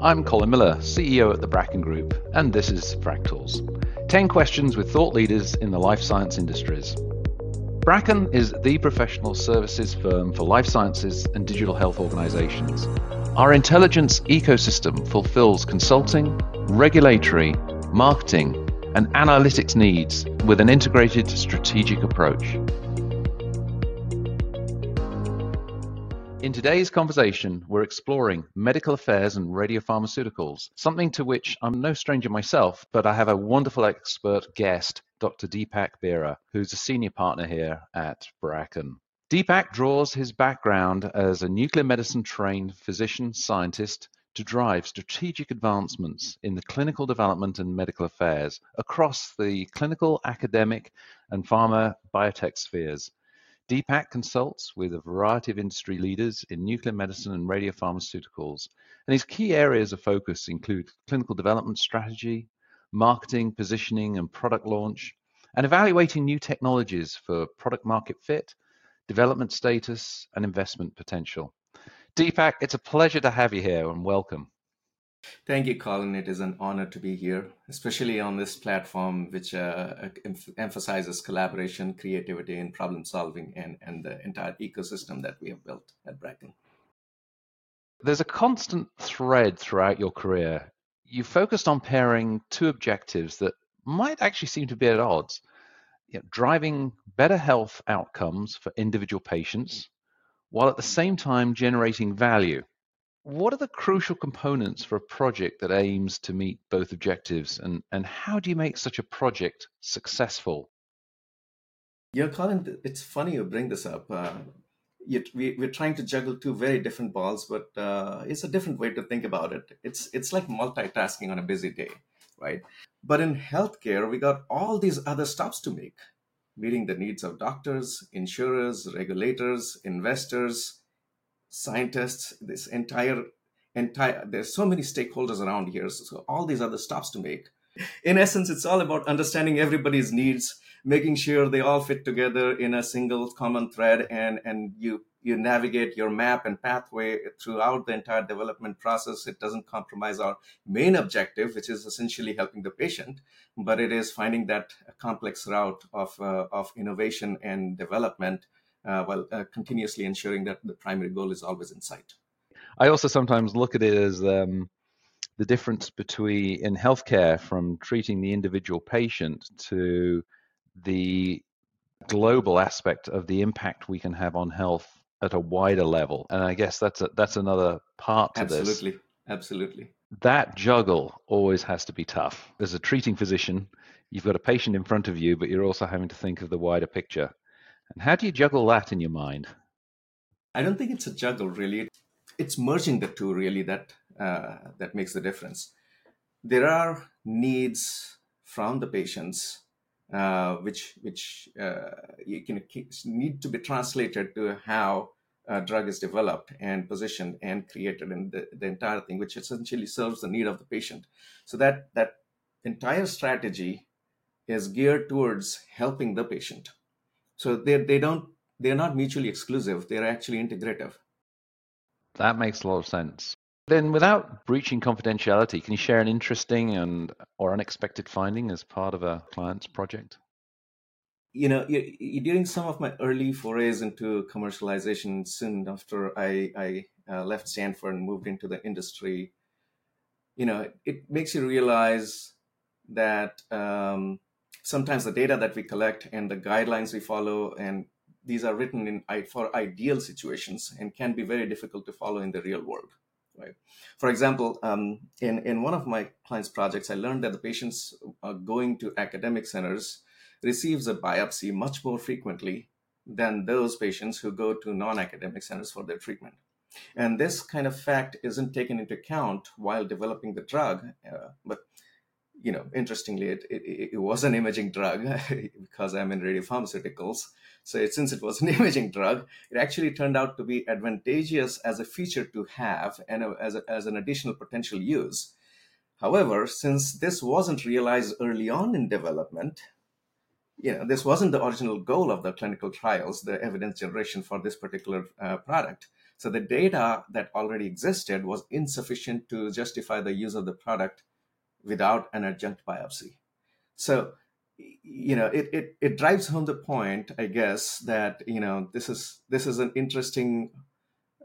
[0.00, 3.60] I'm Colin Miller, CEO at the Bracken Group, and this is Fractals
[4.08, 6.96] 10 questions with thought leaders in the life science industries.
[7.80, 12.86] Bracken is the professional services firm for life sciences and digital health organizations.
[13.36, 17.52] Our intelligence ecosystem fulfills consulting, regulatory,
[17.92, 18.56] marketing,
[18.94, 22.58] and analytics needs with an integrated strategic approach.
[26.42, 32.30] In today's conversation, we're exploring medical affairs and radiopharmaceuticals, something to which I'm no stranger
[32.30, 35.46] myself, but I have a wonderful expert guest, Dr.
[35.46, 38.96] Deepak Behera, who's a senior partner here at Bracken.
[39.28, 46.38] Deepak draws his background as a nuclear medicine trained physician scientist to drive strategic advancements
[46.42, 50.90] in the clinical development and medical affairs across the clinical, academic,
[51.30, 53.10] and pharma biotech spheres
[53.70, 58.68] Deepak consults with a variety of industry leaders in nuclear medicine and radiopharmaceuticals,
[59.06, 62.48] and his key areas of focus include clinical development strategy,
[62.90, 65.14] marketing, positioning, and product launch,
[65.54, 68.52] and evaluating new technologies for product market fit,
[69.06, 71.54] development status, and investment potential.
[72.16, 74.50] Deepak, it's a pleasure to have you here and welcome.
[75.46, 76.14] Thank you, Colin.
[76.14, 81.20] It is an honor to be here, especially on this platform, which uh, em- emphasizes
[81.20, 86.20] collaboration, creativity, and problem solving, and, and the entire ecosystem that we have built at
[86.20, 86.52] Bracken.
[88.02, 90.72] There's a constant thread throughout your career.
[91.04, 95.40] You focused on pairing two objectives that might actually seem to be at odds
[96.08, 99.88] you know, driving better health outcomes for individual patients,
[100.50, 102.62] while at the same time generating value
[103.22, 107.82] what are the crucial components for a project that aims to meet both objectives, and,
[107.92, 110.70] and how do you make such a project successful?
[112.12, 114.10] Yeah, Colin, it's funny you bring this up.
[114.10, 114.32] Uh,
[115.34, 118.90] we, we're trying to juggle two very different balls, but uh, it's a different way
[118.90, 119.78] to think about it.
[119.82, 121.90] It's it's like multitasking on a busy day,
[122.40, 122.62] right?
[123.02, 125.98] But in healthcare, we got all these other stops to make,
[126.56, 130.80] meeting the needs of doctors, insurers, regulators, investors,
[131.50, 133.24] scientists, this entire
[133.74, 137.48] entire there's so many stakeholders around here, so all these other stops to make.
[138.02, 142.74] In essence, it's all about understanding everybody's needs, making sure they all fit together in
[142.74, 147.92] a single common thread, and and you you navigate your map and pathway throughout the
[147.92, 149.26] entire development process.
[149.26, 153.20] It doesn't compromise our main objective, which is essentially helping the patient,
[153.56, 158.46] but it is finding that complex route of, uh, of innovation and development
[158.84, 162.14] while uh, continuously ensuring that the primary goal is always in sight.
[162.78, 164.70] I also sometimes look at it as um,
[165.38, 170.22] the difference between in healthcare from treating the individual patient to
[170.84, 171.42] the
[172.08, 174.88] global aspect of the impact we can have on health
[175.22, 176.26] at a wider level.
[176.30, 178.64] And I guess that's a, that's another part to absolutely.
[178.64, 178.76] this.
[178.76, 179.90] Absolutely, absolutely.
[180.22, 182.52] That juggle always has to be tough.
[182.58, 183.68] As a treating physician,
[184.10, 186.50] you've got a patient in front of you, but you're also having to think of
[186.50, 187.30] the wider picture.
[187.92, 189.48] And how do you juggle that in your mind?
[190.54, 191.88] I don't think it's a juggle really.
[192.38, 195.72] It's merging the two really that uh, that makes the difference.
[196.42, 199.60] There are needs from the patients
[200.12, 201.90] uh, which which uh,
[202.26, 202.62] you can
[203.04, 205.10] need to be translated to how
[205.48, 209.86] a drug is developed and positioned and created and the, the entire thing, which essentially
[209.86, 211.06] serves the need of the patient.
[211.44, 212.14] So that that
[212.64, 213.86] entire strategy
[214.48, 216.70] is geared towards helping the patient
[217.40, 218.26] so they they don't
[218.58, 219.88] they're not mutually exclusive.
[219.88, 220.92] They're actually integrative.
[222.16, 223.34] That makes a lot of sense.
[223.66, 228.92] Then, without breaching confidentiality, can you share an interesting and or unexpected finding as part
[228.92, 230.18] of a client's project?
[231.32, 237.24] You know, during some of my early forays into commercialization, soon after I, I uh,
[237.24, 239.32] left Stanford and moved into the industry,
[240.36, 242.34] you know, it makes you realize
[242.90, 244.18] that um,
[244.70, 247.86] sometimes the data that we collect and the guidelines we follow and
[248.24, 249.02] these are written in
[249.32, 252.90] for ideal situations and can be very difficult to follow in the real world
[253.38, 253.56] right?
[253.98, 257.94] For example um, in, in one of my clients projects i learned that the patients
[258.44, 260.02] going to academic centers
[260.42, 262.68] receives a biopsy much more frequently
[263.06, 266.34] than those patients who go to non-academic centers for their treatment.
[266.94, 271.58] And this kind of fact isn't taken into account while developing the drug uh, but
[272.42, 277.28] you know, interestingly, it, it, it was an imaging drug because I'm in radiopharmaceuticals.
[277.64, 281.58] So it, since it was an imaging drug, it actually turned out to be advantageous
[281.58, 285.34] as a feature to have and a, as, a, as an additional potential use.
[286.00, 289.60] However, since this wasn't realized early on in development,
[290.56, 294.40] you know, this wasn't the original goal of the clinical trials, the evidence generation for
[294.40, 295.88] this particular uh, product.
[296.16, 301.02] So the data that already existed was insufficient to justify the use of the product
[301.64, 303.16] without an adjunct biopsy.
[303.76, 304.12] So,
[304.58, 308.88] you know, it, it, it drives home the point, I guess, that, you know, this
[308.88, 310.50] is this is an interesting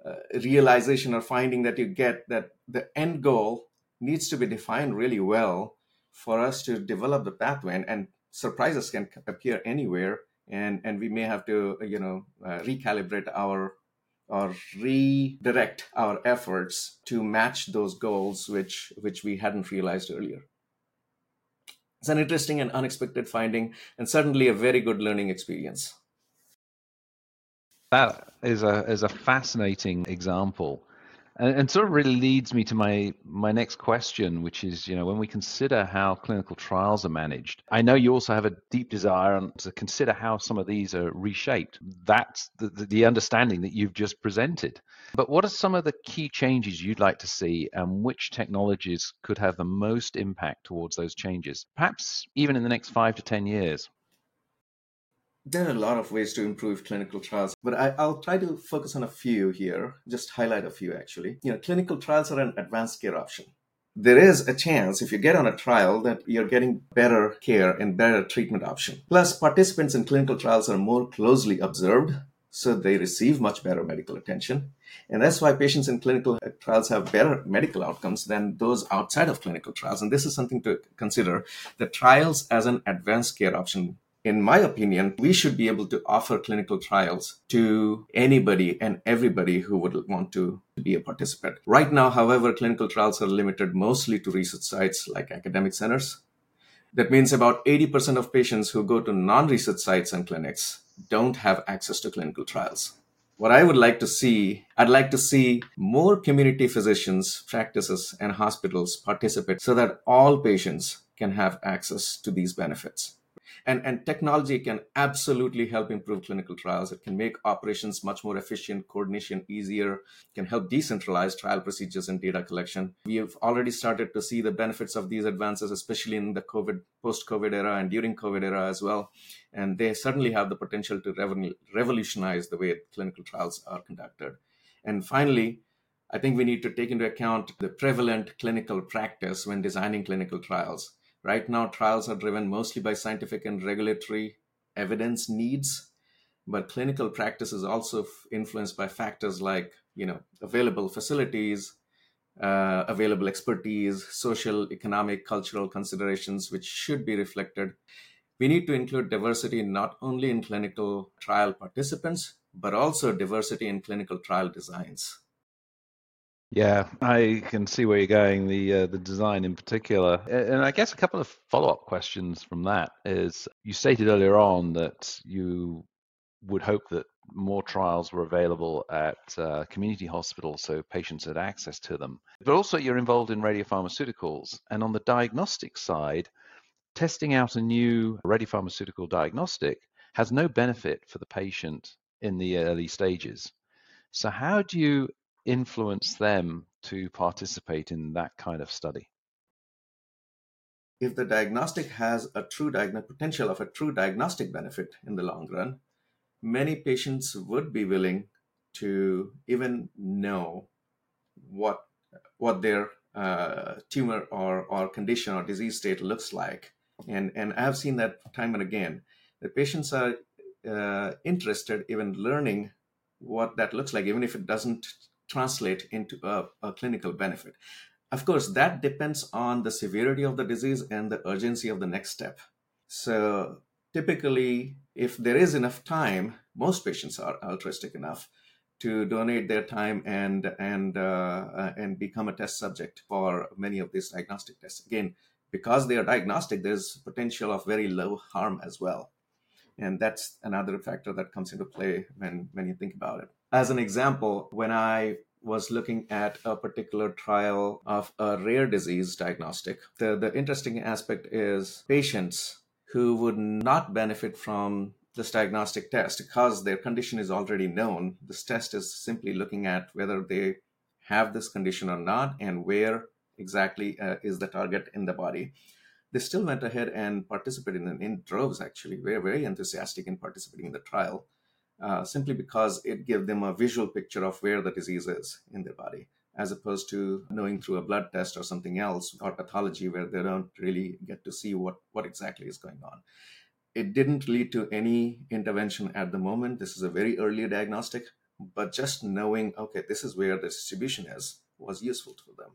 [0.06, 3.68] uh, realization or finding that you get that the end goal
[4.00, 5.78] needs to be defined really well
[6.12, 11.10] for us to develop the pathway and, and surprises can appear anywhere and and we
[11.10, 13.76] may have to you know uh, recalibrate our
[14.28, 20.42] or redirect our efforts to match those goals which which we hadn't realized earlier.
[22.02, 25.94] It's an interesting and unexpected finding and certainly a very good learning experience.
[27.92, 30.85] That is a is a fascinating example
[31.38, 34.96] and, and, sort of really leads me to my my next question, which is, you
[34.96, 38.56] know, when we consider how clinical trials are managed, I know you also have a
[38.72, 41.80] deep desire to consider how some of these are reshaped.
[42.06, 44.80] That's the, the, the understanding that you've just presented.
[45.16, 49.14] But what are some of the key changes you'd like to see, and which technologies
[49.24, 53.22] could have the most impact towards those changes, perhaps even in the next five to
[53.22, 53.90] ten years?
[55.46, 58.58] There are a lot of ways to improve clinical trials, but I, will try to
[58.58, 61.38] focus on a few here, just highlight a few actually.
[61.44, 63.46] You know, clinical trials are an advanced care option.
[63.96, 67.72] There is a chance if you get on a trial that you're getting better care
[67.72, 69.02] and better treatment option.
[69.08, 72.14] Plus, participants in clinical trials are more closely observed,
[72.50, 74.72] so they receive much better medical attention.
[75.10, 79.30] And that's why patients in clinical uh, trials have better medical outcomes than those outside
[79.30, 80.02] of clinical trials.
[80.02, 81.46] And this is something to consider.
[81.78, 86.02] The trials as an advanced care option in my opinion, we should be able to
[86.08, 91.60] offer clinical trials to anybody and everybody who would want to be a participant.
[91.68, 96.22] Right now, however, clinical trials are limited mostly to research sites like academic centers.
[96.92, 101.36] That means about 80% of patients who go to non research sites and clinics don't
[101.38, 102.94] have access to clinical trials.
[103.38, 108.32] What I would like to see, I'd like to see more community physicians, practices, and
[108.32, 113.16] hospitals participate so that all patients can have access to these benefits.
[113.66, 116.92] And, and technology can absolutely help improve clinical trials.
[116.92, 120.00] It can make operations much more efficient, coordination easier,
[120.34, 122.96] can help decentralize trial procedures and data collection.
[123.06, 126.82] We have already started to see the benefits of these advances, especially in the COVID,
[127.02, 129.12] post COVID era and during COVID era as well.
[129.54, 134.34] And they certainly have the potential to revolutionize the way clinical trials are conducted.
[134.84, 135.62] And finally,
[136.12, 140.40] I think we need to take into account the prevalent clinical practice when designing clinical
[140.40, 140.92] trials.
[141.26, 144.36] Right now, trials are driven mostly by scientific and regulatory
[144.76, 145.90] evidence needs,
[146.46, 151.74] but clinical practice is also influenced by factors like, you know, available facilities,
[152.40, 157.72] uh, available expertise, social, economic, cultural considerations, which should be reflected.
[158.40, 163.82] We need to include diversity not only in clinical trial participants, but also diversity in
[163.82, 165.25] clinical trial designs.
[166.52, 168.48] Yeah, I can see where you're going.
[168.48, 172.44] The uh, the design in particular, and I guess a couple of follow up questions
[172.44, 175.86] from that is you stated earlier on that you
[176.44, 181.80] would hope that more trials were available at uh, community hospitals so patients had access
[181.80, 182.20] to them.
[182.44, 186.30] But also, you're involved in radiopharmaceuticals, and on the diagnostic side,
[186.94, 189.80] testing out a new radiopharmaceutical diagnostic
[190.14, 193.52] has no benefit for the patient in the early stages.
[194.12, 195.10] So, how do you
[195.46, 199.10] influence them to participate in that kind of study?
[201.00, 205.24] If the diagnostic has a true diagnostic potential of a true diagnostic benefit in the
[205.24, 205.80] long run,
[206.42, 208.28] many patients would be willing
[208.76, 210.68] to even know
[211.50, 211.80] what
[212.38, 216.74] what their uh, tumor or, or condition or disease state looks like.
[217.08, 219.02] And, and I have seen that time and again.
[219.42, 220.16] The patients are
[220.70, 222.72] uh, interested even learning
[223.20, 224.86] what that looks like, even if it doesn't
[225.28, 227.56] translate into a, a clinical benefit.
[228.12, 231.88] Of course, that depends on the severity of the disease and the urgency of the
[231.88, 232.40] next step.
[232.88, 233.62] So,
[233.94, 238.30] typically, if there is enough time, most patients are altruistic enough
[238.80, 243.80] to donate their time and and uh, uh, and become a test subject for many
[243.80, 244.86] of these diagnostic tests.
[244.86, 245.16] Again,
[245.52, 249.12] because they are diagnostic, there's potential of very low harm as well,
[249.78, 253.70] and that's another factor that comes into play when when you think about it as
[253.70, 259.80] an example, when I was looking at a particular trial of a rare disease diagnostic,
[260.00, 262.60] the, the interesting aspect is patients
[262.92, 268.16] who would not benefit from this diagnostic test because their condition is already known.
[268.28, 270.58] This test is simply looking at whether they
[271.08, 273.06] have this condition or not and where
[273.38, 275.54] exactly uh, is the target in the body.
[276.12, 278.98] They still went ahead and participated in, in droves, actually.
[278.98, 281.28] They were very enthusiastic in participating in the trial
[281.82, 285.64] uh, simply because it gives them a visual picture of where the disease is in
[285.64, 289.90] their body, as opposed to knowing through a blood test or something else or pathology
[289.90, 293.02] where they don't really get to see what, what exactly is going on.
[293.74, 296.60] It didn't lead to any intervention at the moment.
[296.60, 298.06] This is a very early diagnostic,
[298.40, 302.52] but just knowing, okay, this is where the distribution is, was useful to them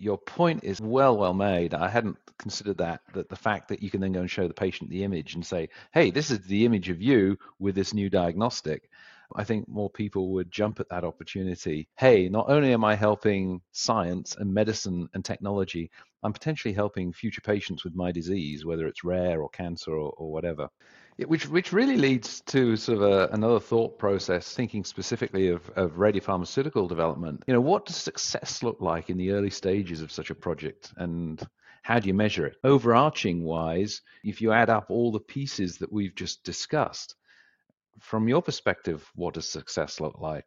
[0.00, 1.74] your point is well well made.
[1.74, 4.54] I hadn't considered that that the fact that you can then go and show the
[4.54, 8.08] patient the image and say hey this is the image of you with this new
[8.08, 8.88] diagnostic.
[9.36, 11.88] I think more people would jump at that opportunity.
[11.96, 15.90] Hey not only am i helping science and medicine and technology
[16.22, 20.30] i'm potentially helping future patients with my disease whether it's rare or cancer or, or
[20.32, 20.68] whatever
[21.26, 25.92] which which really leads to sort of a, another thought process, thinking specifically of, of
[25.92, 27.42] radiopharmaceutical development.
[27.46, 30.92] You know, what does success look like in the early stages of such a project,
[30.96, 31.42] and
[31.82, 32.56] how do you measure it?
[32.64, 37.16] Overarching wise, if you add up all the pieces that we've just discussed,
[37.98, 40.46] from your perspective, what does success look like?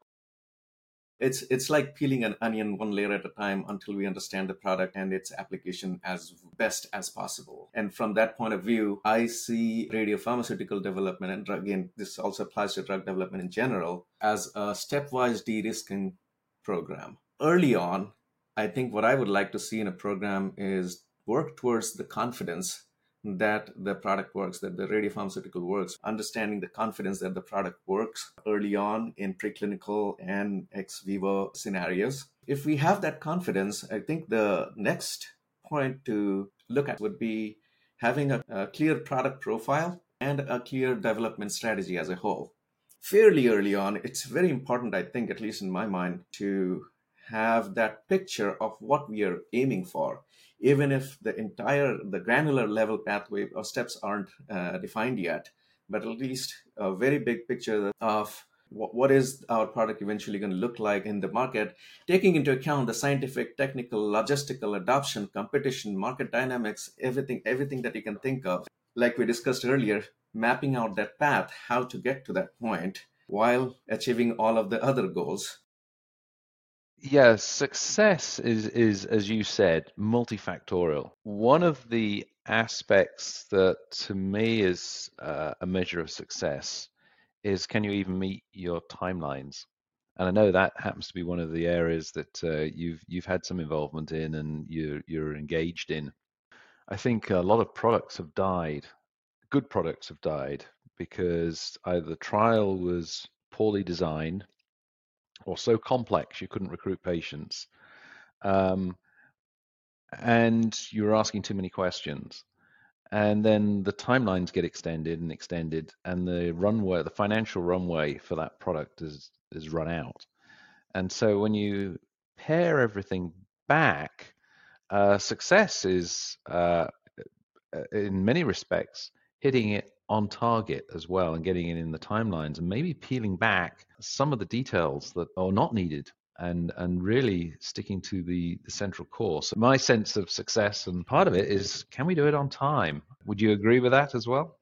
[1.24, 4.54] It's it's like peeling an onion one layer at a time until we understand the
[4.54, 7.70] product and its application as best as possible.
[7.74, 12.74] And from that point of view i see radiopharmaceutical development and again this also applies
[12.74, 16.18] to drug development in general as a stepwise de-risking
[16.64, 17.18] program.
[17.42, 18.12] Early on
[18.58, 22.04] i think what i would like to see in a program is work towards the
[22.04, 22.84] confidence
[23.24, 28.34] that the product works, that the radiopharmaceutical works, understanding the confidence that the product works
[28.46, 32.26] early on in preclinical and ex vivo scenarios.
[32.48, 35.28] If we have that confidence, I think the next
[35.66, 37.58] point to look at would be
[37.98, 42.54] having a, a clear product profile and a clear development strategy as a whole.
[43.02, 46.86] Fairly early on, it's very important, I think, at least in my mind, to
[47.30, 50.22] have that picture of what we are aiming for
[50.64, 55.50] even if the entire the granular level pathway or steps aren't uh, defined yet
[55.90, 60.58] but at least a very big picture of what is our product eventually going to
[60.58, 61.76] look like in the market
[62.08, 68.02] taking into account the scientific technical logistical adoption competition market dynamics everything everything that you
[68.02, 68.66] can think of.
[68.96, 70.04] Like we discussed earlier
[70.34, 74.84] mapping out that path how to get to that point while achieving all of the
[74.84, 75.60] other goals
[77.04, 81.12] yeah, success is is as you said, multifactorial.
[81.24, 86.88] One of the aspects that to me is uh, a measure of success
[87.44, 89.66] is can you even meet your timelines?
[90.18, 93.26] And I know that happens to be one of the areas that uh, you've you've
[93.26, 96.10] had some involvement in and you're you're engaged in.
[96.88, 98.86] I think a lot of products have died.
[99.50, 100.64] Good products have died
[100.98, 104.46] because either the trial was poorly designed
[105.46, 107.68] or so complex you couldn't recruit patients,
[108.42, 108.96] um,
[110.20, 112.44] and you were asking too many questions.
[113.12, 118.36] And then the timelines get extended and extended, and the runway, the financial runway for
[118.36, 120.26] that product is is run out.
[120.96, 122.00] And so when you
[122.38, 123.34] pare everything
[123.68, 124.34] back,
[124.90, 126.88] uh, success is, uh,
[127.92, 132.60] in many respects, hitting it on target as well and getting it in the timelines
[132.60, 137.56] and maybe peeling back some of the details that are not needed and and really
[137.60, 139.56] sticking to the the central course.
[139.56, 143.02] My sense of success and part of it is can we do it on time?
[143.26, 144.58] Would you agree with that as well?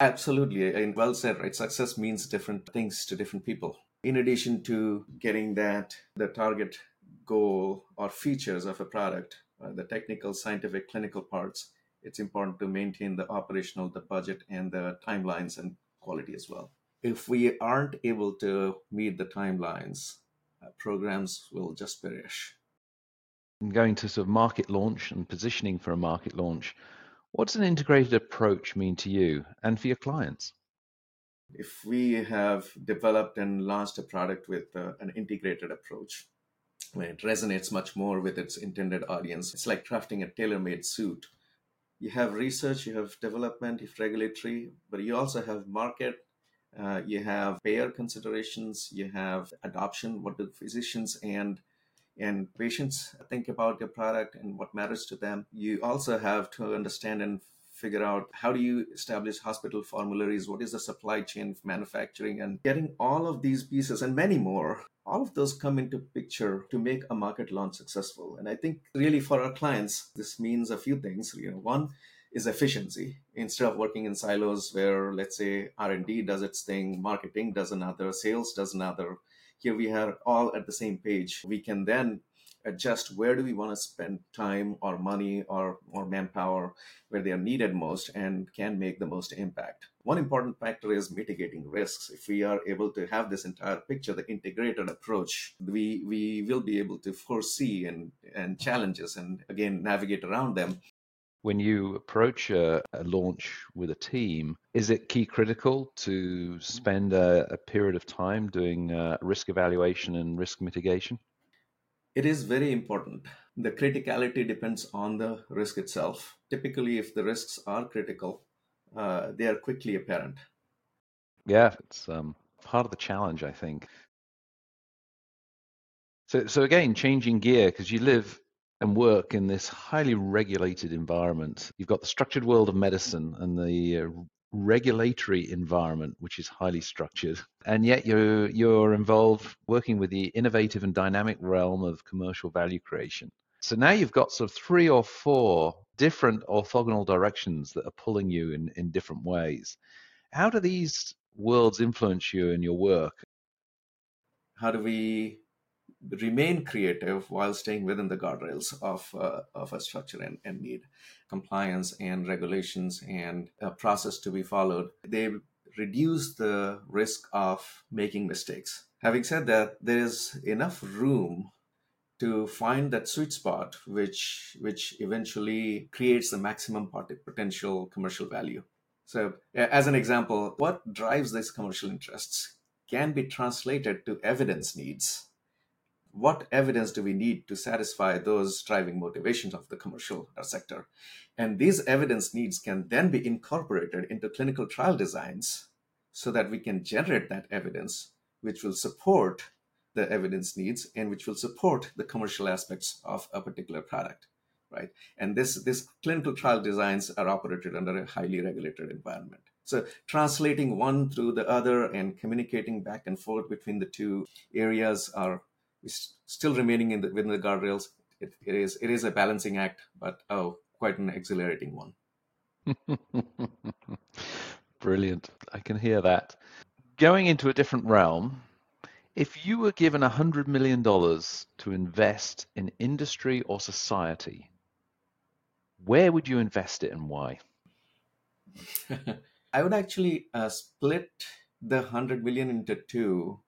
[0.00, 1.56] Absolutely and well said right?
[1.56, 3.78] Success means different things to different people.
[4.02, 6.76] In addition to getting that the target
[7.24, 11.70] goal or features of a product uh, the technical scientific clinical parts
[12.04, 16.70] it's important to maintain the operational, the budget, and the timelines and quality as well.
[17.02, 20.16] If we aren't able to meet the timelines,
[20.62, 22.54] uh, programs will just perish.
[23.60, 26.76] And going to sort of market launch and positioning for a market launch,
[27.32, 30.52] what does an integrated approach mean to you and for your clients?
[31.52, 36.26] If we have developed and launched a product with uh, an integrated approach,
[36.92, 40.84] when it resonates much more with its intended audience, it's like crafting a tailor made
[40.84, 41.26] suit
[41.98, 46.16] you have research, you have development, you have regulatory, but you also have market,
[46.78, 50.22] uh, you have payer considerations, you have adoption.
[50.22, 51.60] What do physicians and
[52.16, 55.46] and patients think about your product and what matters to them?
[55.52, 57.40] You also have to understand and
[57.74, 62.40] figure out how do you establish hospital formularies what is the supply chain of manufacturing
[62.40, 64.82] and getting all of these pieces and many more.
[65.06, 68.36] All of those come into picture to make a market launch successful.
[68.38, 71.34] And i think really for our clients this means a few things.
[71.36, 71.88] You know one
[72.32, 73.16] is efficiency.
[73.34, 78.12] Instead of working in silos where let's say r&d does its thing marketing does another
[78.12, 79.18] sales does another
[79.64, 81.42] here we are all at the same page.
[81.46, 82.20] We can then
[82.64, 86.74] adjust where do we want to spend time or money or, or manpower
[87.08, 91.10] where they are needed most and can make the most impact One important factor is
[91.10, 92.10] mitigating risks.
[92.10, 96.60] If we are able to have this entire picture, the integrated approach, we, we will
[96.60, 100.80] be able to foresee and, and challenges and again navigate around them.
[101.42, 107.12] When you approach a, a launch with a team, is it key critical to spend
[107.12, 111.18] a, a period of time doing uh, risk evaluation and risk mitigation?
[112.14, 113.26] It is very important.
[113.56, 116.36] The criticality depends on the risk itself.
[116.50, 118.42] Typically, if the risks are critical,
[118.96, 120.38] uh, they are quickly apparent.
[121.46, 123.88] Yeah, it's um, part of the challenge, I think.
[126.28, 128.40] So, so again, changing gear because you live
[128.80, 131.70] and work in this highly regulated environment.
[131.78, 134.08] You've got the structured world of medicine and the uh,
[134.54, 140.84] regulatory environment, which is highly structured, and yet you're you're involved working with the innovative
[140.84, 143.30] and dynamic realm of commercial value creation.
[143.60, 148.30] So now you've got sort of three or four different orthogonal directions that are pulling
[148.30, 149.76] you in, in different ways.
[150.32, 153.24] How do these worlds influence you in your work?
[154.56, 155.40] How do we
[156.20, 160.82] remain creative while staying within the guardrails of, uh, of a structure and, and need
[161.28, 164.88] compliance and regulations and a process to be followed.
[165.06, 165.30] They
[165.76, 168.86] reduce the risk of making mistakes.
[168.98, 171.50] Having said that, there is enough room
[172.20, 176.90] to find that sweet spot which which eventually creates the maximum
[177.24, 178.62] potential commercial value
[179.04, 182.54] so as an example what drives these commercial interests
[182.88, 185.28] can be translated to evidence needs
[186.14, 190.86] what evidence do we need to satisfy those driving motivations of the commercial sector?
[191.36, 195.68] And these evidence needs can then be incorporated into clinical trial designs
[196.12, 199.50] so that we can generate that evidence, which will support
[199.94, 204.26] the evidence needs and which will support the commercial aspects of a particular product
[204.70, 209.86] right and this this clinical trial designs are operated under a highly regulated environment so
[210.06, 215.42] translating one through the other and communicating back and forth between the two areas are
[215.86, 217.88] still remaining in the, within the guardrails.
[218.20, 221.92] It, it is it is a balancing act, but oh, quite an exhilarating one.
[224.80, 225.30] Brilliant.
[225.52, 226.36] I can hear that.
[226.96, 228.42] Going into a different realm,
[229.16, 234.50] if you were given a $100 million to invest in industry or society,
[235.84, 237.38] where would you invest it and why?
[239.52, 241.10] I would actually uh, split
[241.62, 243.40] the 100 million into two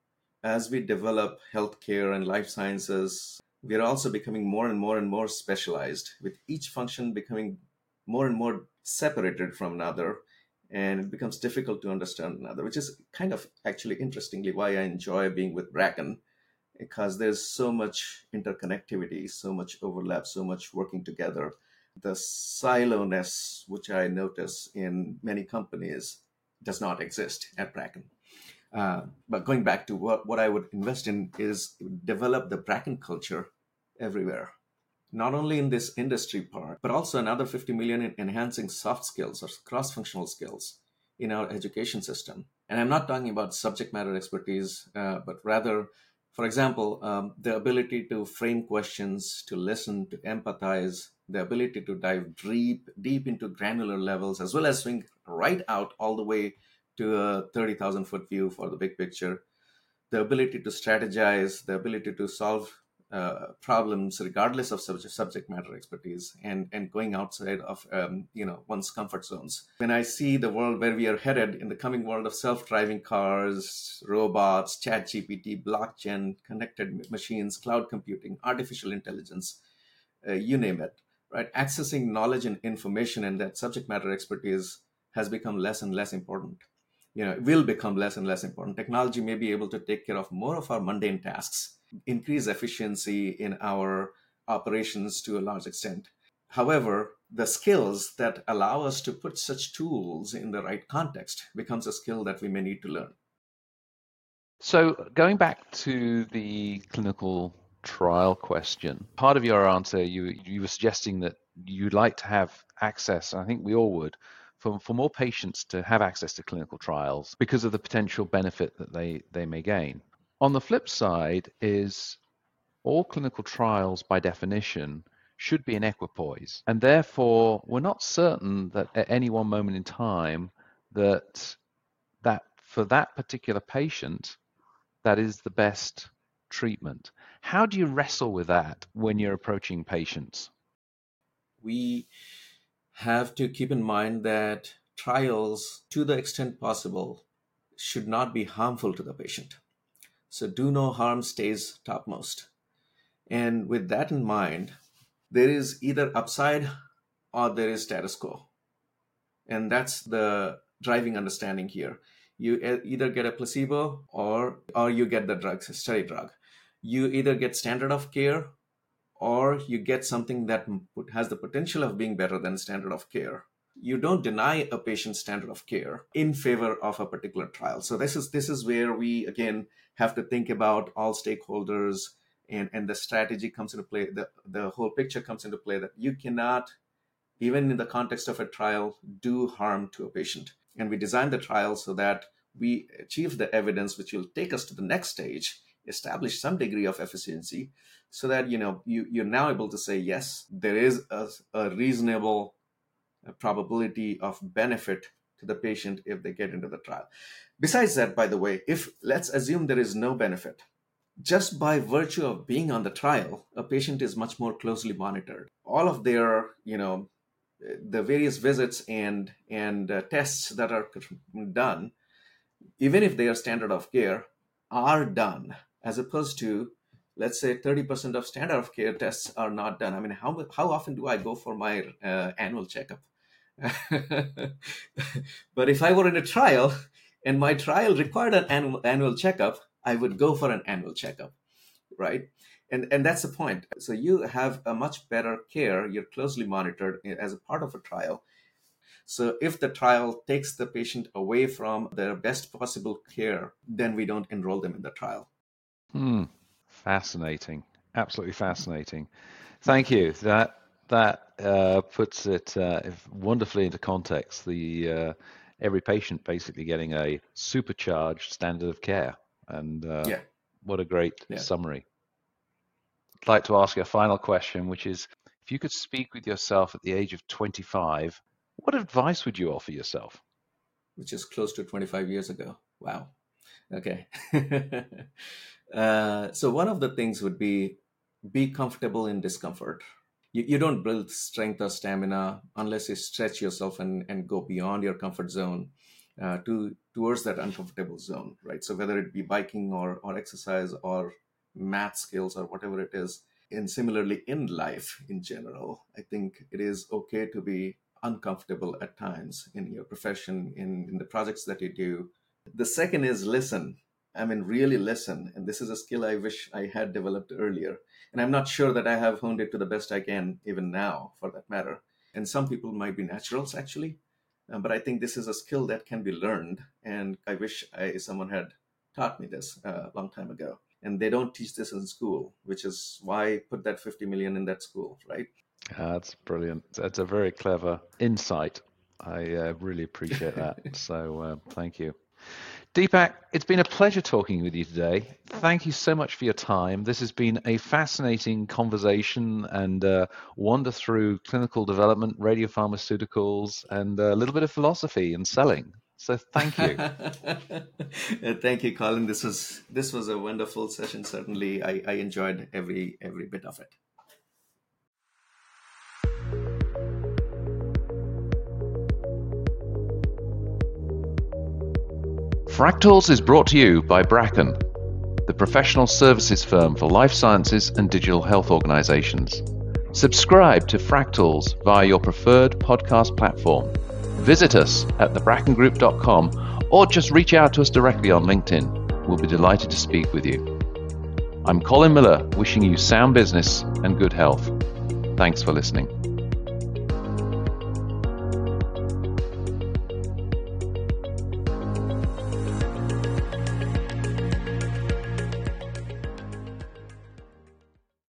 [0.47, 5.09] as we develop healthcare and life sciences, we are also becoming more and more and
[5.09, 7.57] more specialized, with each function becoming
[8.05, 10.19] more and more separated from another.
[10.71, 14.83] And it becomes difficult to understand another, which is kind of actually interestingly why I
[14.83, 16.19] enjoy being with Bracken,
[16.79, 21.55] because there's so much interconnectivity, so much overlap, so much working together.
[22.01, 26.19] The silo-ness, which I notice in many companies,
[26.63, 28.03] does not exist at Bracken.
[28.77, 31.73] Uh, but going back to what, what I would invest in is
[32.05, 33.49] develop the Bracken culture
[33.99, 34.51] everywhere,
[35.11, 39.41] not only in this industry part, but also another 50 million in enhancing soft skills
[39.41, 40.77] or cross functional skills
[41.17, 42.45] in our education system.
[42.69, 45.87] And I'm not talking about subject matter expertise, uh, but rather,
[46.33, 51.95] for example, um, the ability to frame questions, to listen, to empathize, the ability to
[51.95, 56.53] dive deep, deep into granular levels, as well as swing right out all the way
[56.97, 59.43] to a 30,000 foot view for the big picture,
[60.11, 62.71] the ability to strategize, the ability to solve
[63.09, 68.45] uh, problems regardless of subject, subject matter expertise and, and going outside of um, you
[68.45, 69.63] know one's comfort zones.
[69.77, 73.01] When I see the world where we are headed in the coming world of self-driving
[73.01, 79.61] cars, robots, chat GPT, blockchain, connected machines, cloud computing, artificial intelligence,
[80.27, 80.99] uh, you name it,
[81.31, 81.53] right?
[81.53, 84.79] Accessing knowledge and information and that subject matter expertise
[85.11, 86.57] has become less and less important
[87.17, 88.77] you know will become less and less important.
[88.77, 93.29] Technology may be able to take care of more of our mundane tasks increase efficiency
[93.29, 94.11] in our
[94.47, 96.09] operations to a large extent.
[96.49, 101.87] However the skills that allow us to put such tools in the right context becomes
[101.87, 103.13] a skill that we may need to learn.
[104.59, 110.67] So going back to the clinical trial question part of your answer you you were
[110.67, 112.51] suggesting that you'd like to have
[112.81, 114.17] access i think we all would
[114.59, 118.77] for, for more patients to have access to clinical trials because of the potential benefit
[118.77, 120.01] that they, they may gain.
[120.41, 122.17] On the flip side is
[122.83, 125.03] all clinical trials by definition
[125.37, 126.63] should be in equipoise.
[126.67, 130.51] And therefore, we're not certain that at any one moment in time
[130.93, 131.55] that
[132.23, 134.37] that for that particular patient,
[135.03, 136.09] that is the best
[136.49, 137.11] treatment.
[137.41, 140.49] How do you wrestle with that when you're approaching patients?
[141.63, 142.07] We
[143.01, 147.25] have to keep in mind that trials, to the extent possible,
[147.77, 149.55] should not be harmful to the patient.
[150.29, 152.49] So, do no harm stays topmost.
[153.29, 154.73] And with that in mind,
[155.29, 156.69] there is either upside
[157.31, 158.47] or there is status quo.
[159.47, 161.99] And that's the driving understanding here.
[162.39, 166.31] You either get a placebo or or you get the drug, study drug.
[166.81, 168.47] You either get standard of care
[169.19, 170.67] or you get something that
[171.13, 173.45] has the potential of being better than standard of care
[173.81, 177.81] you don't deny a patient standard of care in favor of a particular trial.
[177.81, 181.97] So this is this is where we again have to think about all stakeholders
[182.49, 185.91] and and the strategy comes into play the the whole picture comes into play that
[185.95, 186.71] you cannot
[187.39, 190.53] even in the context of a trial do harm to a patient.
[190.75, 192.25] And we design the trial so that
[192.57, 196.85] we achieve the evidence which will take us to the next stage establish some degree
[196.85, 197.71] of efficiency
[198.09, 201.69] so that you know you, you're now able to say yes there is a, a
[201.71, 202.53] reasonable
[203.39, 205.07] probability of benefit
[205.39, 207.07] to the patient if they get into the trial.
[207.59, 210.61] Besides that by the way if let's assume there is no benefit
[211.21, 215.49] just by virtue of being on the trial a patient is much more closely monitored.
[215.65, 217.09] All of their you know
[217.59, 220.89] the various visits and and uh, tests that are
[221.53, 221.91] done
[222.79, 224.25] even if they are standard of care
[224.69, 226.71] are done as opposed to
[227.19, 229.93] let's say 30% of standard of care tests are not done.
[229.93, 233.01] I mean how how often do i go for my uh, annual checkup?
[235.55, 236.73] But if i were in a trial
[237.25, 241.33] and my trial required an annual, annual checkup i would go for an annual checkup
[241.97, 242.29] right?
[242.71, 243.65] And and that's the point.
[243.79, 245.87] So you have a much better care.
[245.87, 248.23] You're closely monitored as a part of a trial.
[249.05, 254.05] So if the trial takes the patient away from their best possible care then we
[254.05, 255.29] don't enroll them in the trial
[255.91, 256.23] Hmm.
[256.67, 257.63] Fascinating.
[257.95, 259.07] Absolutely fascinating.
[259.61, 260.11] Thank you.
[260.13, 260.55] That
[260.89, 264.45] that uh, puts it uh, wonderfully into context.
[264.45, 265.13] The uh,
[265.61, 269.15] every patient basically getting a supercharged standard of care,
[269.49, 270.19] and uh, yeah.
[270.63, 271.43] what a great Yeah.
[271.43, 271.85] summary.
[273.23, 275.07] I'd like to ask you a final question, which is:
[275.45, 278.21] if you could speak with yourself at the age of 25,
[278.57, 280.21] what advice would you offer yourself?
[280.95, 283.07] which is close to 25 years ago wow
[283.73, 284.07] okay.
[285.73, 287.75] Uh, so one of the things would be
[288.31, 289.83] be comfortable in discomfort.
[290.31, 294.83] You, you don't build strength or stamina unless you stretch yourself and, and go beyond
[294.83, 295.71] your comfort zone
[296.21, 298.63] uh, to towards that uncomfortable zone right?
[298.63, 301.13] So whether it be biking or or exercise or
[301.53, 306.59] math skills or whatever it is and similarly in life in general i think it
[306.59, 311.61] is okay to be uncomfortable at times in your profession in, in the projects that
[311.61, 312.09] you do
[312.53, 313.77] the second is listen
[314.15, 317.77] i mean really listen and this is a skill i wish i had developed earlier
[318.11, 320.71] and i'm not sure that i have honed it to the best i can even
[320.71, 321.81] now for that matter
[322.13, 323.97] and some people might be naturals actually
[324.51, 327.65] uh, but i think this is a skill that can be learned and i wish
[327.73, 328.53] I, someone had
[328.95, 332.33] taught me this uh, a long time ago and they don't teach this in school
[332.45, 335.27] which is why I put that 50 million in that school right
[335.75, 336.63] That's brilliant.
[336.73, 338.61] That's a very clever insight.
[338.99, 340.59] I uh, really appreciate that.
[340.73, 341.93] so uh, thank you.
[342.77, 345.07] Deepak, it's been a pleasure talking with you today.
[345.25, 346.83] Thank you so much for your time.
[346.83, 354.15] This has been a fascinating conversation and uh, wander through clinical development, radiopharmaceuticals, and a
[354.15, 355.73] little bit of philosophy and selling.
[355.95, 356.77] So thank you.
[356.77, 359.07] Uh, Thank you, Colin.
[359.07, 361.03] This was this was a wonderful session.
[361.03, 363.73] Certainly, I, I enjoyed every every bit of it.
[372.57, 374.53] Fractals is brought to you by Bracken,
[375.27, 379.43] the professional services firm for life sciences and digital health organizations.
[379.91, 383.71] Subscribe to Fractals via your preferred podcast platform.
[384.23, 389.07] Visit us at thebrackengroup.com or just reach out to us directly on LinkedIn.
[389.07, 390.59] We'll be delighted to speak with you.
[391.45, 394.49] I'm Colin Miller, wishing you sound business and good health.
[395.15, 396.06] Thanks for listening.